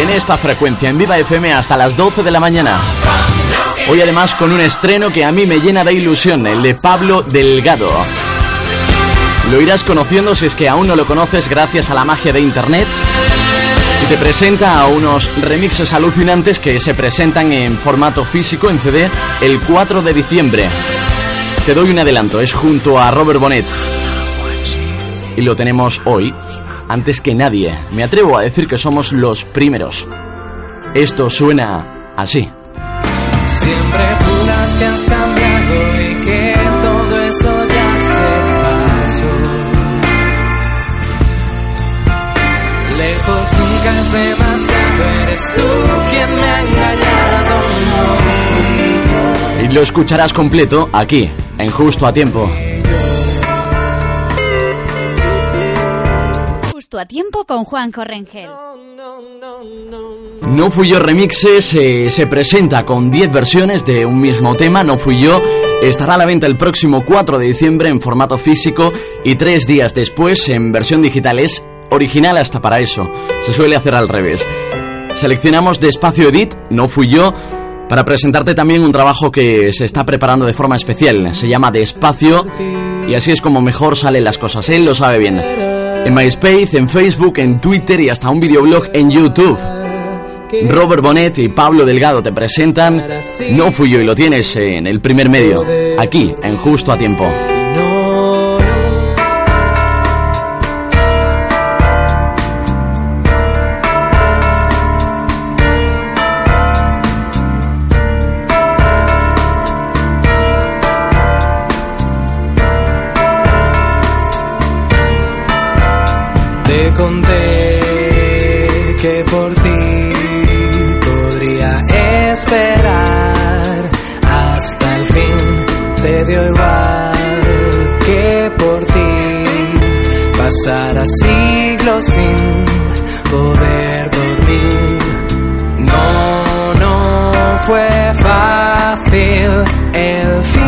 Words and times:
en 0.00 0.08
esta 0.08 0.38
frecuencia 0.38 0.88
en 0.88 0.96
Viva 0.96 1.18
FM 1.18 1.52
hasta 1.52 1.76
las 1.76 1.94
12 1.94 2.22
de 2.22 2.30
la 2.30 2.40
mañana. 2.40 2.78
Hoy 3.90 4.00
además 4.00 4.34
con 4.34 4.50
un 4.50 4.60
estreno 4.60 5.10
que 5.10 5.24
a 5.24 5.30
mí 5.30 5.46
me 5.46 5.60
llena 5.60 5.84
de 5.84 5.92
ilusión, 5.92 6.46
el 6.46 6.62
de 6.62 6.74
Pablo 6.74 7.22
Delgado. 7.22 7.90
Lo 9.50 9.60
irás 9.60 9.84
conociendo 9.84 10.34
si 10.34 10.46
es 10.46 10.54
que 10.54 10.70
aún 10.70 10.86
no 10.86 10.96
lo 10.96 11.06
conoces 11.06 11.50
gracias 11.50 11.90
a 11.90 11.94
la 11.94 12.06
magia 12.06 12.32
de 12.32 12.40
Internet. 12.40 12.86
Y 14.02 14.06
te 14.06 14.16
presenta 14.16 14.80
a 14.80 14.86
unos 14.86 15.30
remixes 15.42 15.92
alucinantes 15.92 16.58
que 16.58 16.80
se 16.80 16.94
presentan 16.94 17.52
en 17.52 17.76
formato 17.76 18.24
físico 18.24 18.70
en 18.70 18.78
CD 18.78 19.10
el 19.42 19.60
4 19.60 20.00
de 20.00 20.14
diciembre. 20.14 20.68
Te 21.66 21.74
doy 21.74 21.90
un 21.90 21.98
adelanto, 21.98 22.40
es 22.40 22.54
junto 22.54 22.98
a 22.98 23.10
Robert 23.10 23.38
Bonnet. 23.38 23.66
Y 25.36 25.42
lo 25.42 25.54
tenemos 25.54 26.00
hoy, 26.06 26.32
antes 26.90 27.20
que 27.20 27.34
nadie. 27.34 27.68
Me 27.92 28.02
atrevo 28.02 28.36
a 28.36 28.42
decir 28.42 28.66
que 28.66 28.76
somos 28.76 29.12
los 29.12 29.44
primeros. 29.44 30.08
Esto 30.92 31.30
suena 31.30 32.12
así. 32.16 32.50
Siempre 33.46 34.04
juras 34.24 34.76
que 34.78 34.84
has 34.84 35.04
cambiado 35.04 35.94
y 35.94 36.24
que 36.24 36.54
todo 36.82 37.22
eso 37.22 37.66
ya 37.68 37.98
se 37.98 38.28
pasó. 38.64 39.30
Lejos 42.98 43.52
nunca 43.52 43.90
es 44.00 44.12
demasiado, 44.12 45.02
eres 45.22 45.44
tú 45.54 45.68
quien 46.10 46.34
me 46.34 46.42
ha 46.42 46.60
engañado. 46.62 47.60
Y 49.62 49.68
lo 49.68 49.82
escucharás 49.82 50.32
completo 50.32 50.88
aquí, 50.92 51.30
en 51.58 51.70
Justo 51.70 52.06
a 52.06 52.12
Tiempo. 52.12 52.50
Justo 56.90 56.98
a 56.98 57.06
Tiempo 57.06 57.44
con 57.44 57.62
Juan 57.62 57.92
Correngel. 57.92 58.50
No 60.42 60.70
Fui 60.72 60.88
Yo 60.88 60.98
Remixes 60.98 61.74
eh, 61.74 62.10
se 62.10 62.26
presenta 62.26 62.84
con 62.84 63.12
10 63.12 63.30
versiones 63.30 63.86
de 63.86 64.04
un 64.04 64.20
mismo 64.20 64.56
tema, 64.56 64.82
No 64.82 64.98
Fui 64.98 65.20
Yo. 65.20 65.40
Estará 65.82 66.14
a 66.14 66.18
la 66.18 66.26
venta 66.26 66.48
el 66.48 66.56
próximo 66.56 67.04
4 67.06 67.38
de 67.38 67.46
diciembre 67.46 67.90
en 67.90 68.00
formato 68.00 68.38
físico 68.38 68.92
y 69.22 69.36
tres 69.36 69.68
días 69.68 69.94
después 69.94 70.48
en 70.48 70.72
versión 70.72 71.00
digital. 71.00 71.38
Es 71.38 71.64
original 71.90 72.36
hasta 72.38 72.60
para 72.60 72.80
eso. 72.80 73.08
Se 73.42 73.52
suele 73.52 73.76
hacer 73.76 73.94
al 73.94 74.08
revés. 74.08 74.44
Seleccionamos 75.14 75.78
Despacio 75.78 76.30
Edit, 76.30 76.56
No 76.70 76.88
Fui 76.88 77.06
Yo, 77.06 77.32
para 77.88 78.04
presentarte 78.04 78.52
también 78.52 78.82
un 78.82 78.90
trabajo 78.90 79.30
que 79.30 79.72
se 79.72 79.84
está 79.84 80.04
preparando 80.04 80.44
de 80.44 80.54
forma 80.54 80.74
especial. 80.74 81.32
Se 81.34 81.48
llama 81.48 81.70
Despacio 81.70 82.48
y 83.08 83.14
así 83.14 83.30
es 83.30 83.40
como 83.40 83.60
mejor 83.60 83.96
salen 83.96 84.24
las 84.24 84.38
cosas. 84.38 84.68
Él 84.70 84.84
lo 84.84 84.96
sabe 84.96 85.18
bien. 85.18 85.69
En 86.04 86.14
MySpace, 86.14 86.76
en 86.76 86.88
Facebook, 86.88 87.38
en 87.38 87.60
Twitter 87.60 88.00
y 88.00 88.08
hasta 88.08 88.30
un 88.30 88.40
videoblog 88.40 88.88
en 88.92 89.10
YouTube. 89.10 89.58
Robert 90.68 91.02
Bonet 91.02 91.38
y 91.38 91.48
Pablo 91.48 91.84
Delgado 91.84 92.22
te 92.22 92.32
presentan 92.32 93.02
No 93.52 93.70
fui 93.70 93.90
yo 93.90 94.00
y 94.00 94.04
lo 94.04 94.14
tienes 94.14 94.56
en 94.56 94.86
el 94.86 95.00
primer 95.00 95.30
medio, 95.30 95.64
aquí 95.98 96.34
en 96.42 96.56
Justo 96.56 96.92
a 96.92 96.98
Tiempo. 96.98 97.24
Conté 116.96 117.80
que 119.00 119.24
por 119.30 119.54
ti 119.54 120.12
podría 121.06 121.80
esperar 122.32 123.90
hasta 124.22 124.96
el 124.96 125.06
fin. 125.06 125.64
Te 126.02 126.24
dio 126.24 126.46
igual 126.46 127.12
que 128.04 128.50
por 128.58 128.84
ti 128.84 129.12
pasara 130.36 131.02
siglos 131.22 132.04
sin 132.06 132.64
poder 133.30 134.10
dormir. 134.10 134.98
No, 135.78 136.74
no 136.74 137.58
fue 137.66 138.12
fácil 138.14 139.50
el 139.94 140.42
fingir 140.42 140.59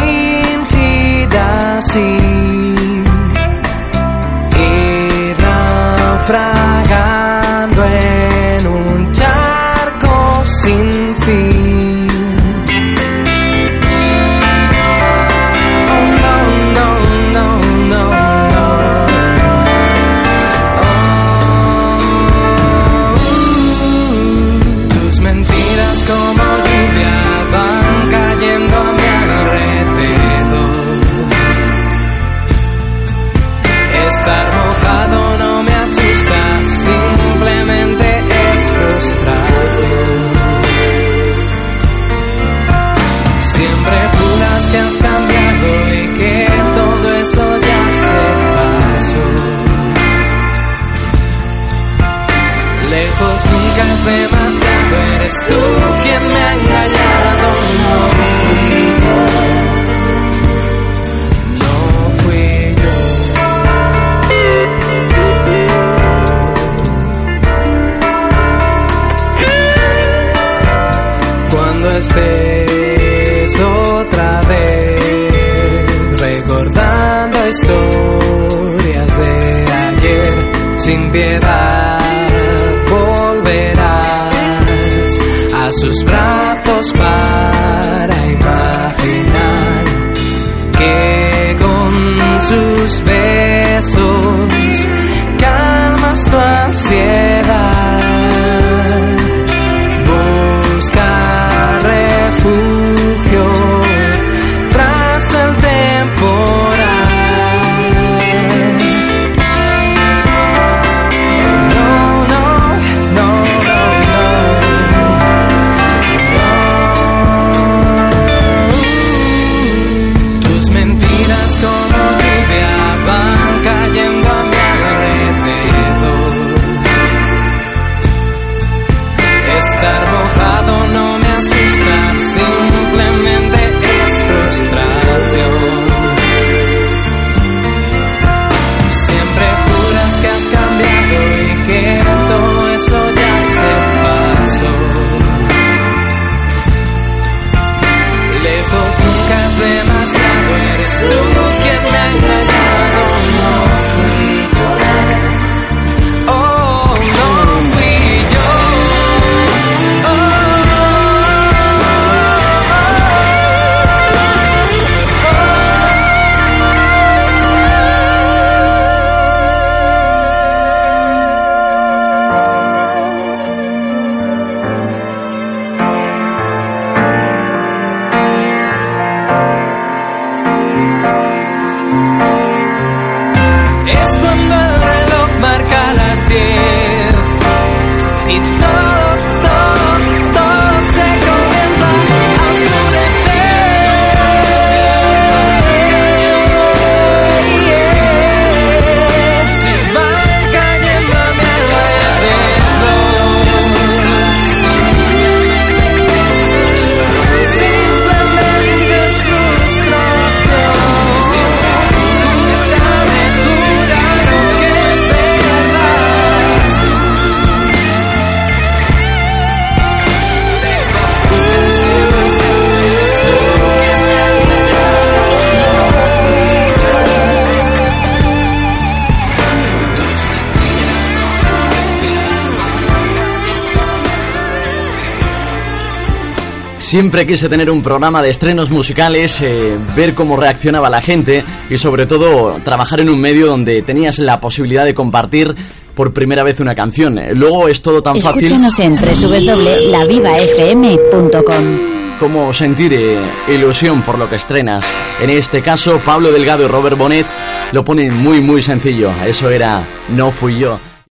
Lejos 53.12 53.44
nunca 53.44 53.82
es 53.92 54.04
demasiado, 54.06 54.96
eres 55.16 55.36
tú 55.46 55.60
quien 56.02 56.22
me 56.28 56.34
ha 56.34 56.54
engañado. 56.54 57.46
No 57.82 57.94
fui 58.16 58.34
yo. 59.04 59.18
cuando 71.50 71.86
estés 71.96 73.60
otra 73.60 74.40
vez 74.48 76.20
recordando 76.20 77.36
historias 77.48 79.18
de 79.18 79.32
ayer 79.70 80.32
sin 80.76 81.10
piedad 81.10 81.71
sus 85.72 86.04
brazos 86.04 86.92
para 86.92 88.26
imaginar 88.26 89.84
que 90.78 91.56
con 91.58 92.40
sus 92.40 93.02
besos 93.02 94.86
calmas 95.38 96.24
tu 96.24 96.36
ansiedad 96.36 97.01
Siempre 236.82 237.24
quise 237.24 237.48
tener 237.48 237.70
un 237.70 237.80
programa 237.80 238.20
de 238.20 238.28
estrenos 238.28 238.68
musicales, 238.70 239.40
eh, 239.40 239.78
ver 239.96 240.12
cómo 240.14 240.36
reaccionaba 240.36 240.90
la 240.90 241.00
gente 241.00 241.42
y 241.70 241.78
sobre 241.78 242.04
todo 242.06 242.58
trabajar 242.64 242.98
en 243.00 243.08
un 243.08 243.18
medio 243.20 243.46
donde 243.46 243.80
tenías 243.82 244.18
la 244.18 244.40
posibilidad 244.40 244.84
de 244.84 244.92
compartir 244.92 245.54
por 245.94 246.12
primera 246.12 246.42
vez 246.42 246.58
una 246.60 246.74
canción. 246.74 247.18
Luego 247.34 247.68
es 247.68 247.80
todo 247.80 248.02
tan 248.02 248.20
fácil. 248.20 248.42
Escúchanos 248.44 248.78
en 248.80 248.96
www.lavivafm.com. 248.96 251.92
Como 252.18 252.52
sentir 252.52 252.92
eh, 252.94 253.22
ilusión 253.48 254.02
por 254.02 254.18
lo 254.18 254.28
que 254.28 254.34
estrenas. 254.36 254.84
En 255.20 255.30
este 255.30 255.62
caso, 255.62 256.00
Pablo 256.04 256.30
Delgado 256.32 256.64
y 256.64 256.68
Robert 256.68 256.98
Bonet 256.98 257.26
lo 257.70 257.84
ponen 257.84 258.12
muy 258.14 258.40
muy 258.40 258.60
sencillo. 258.60 259.12
Eso 259.24 259.48
era 259.48 259.88
No 260.08 260.32
fui 260.32 260.58
yo. 260.58 260.80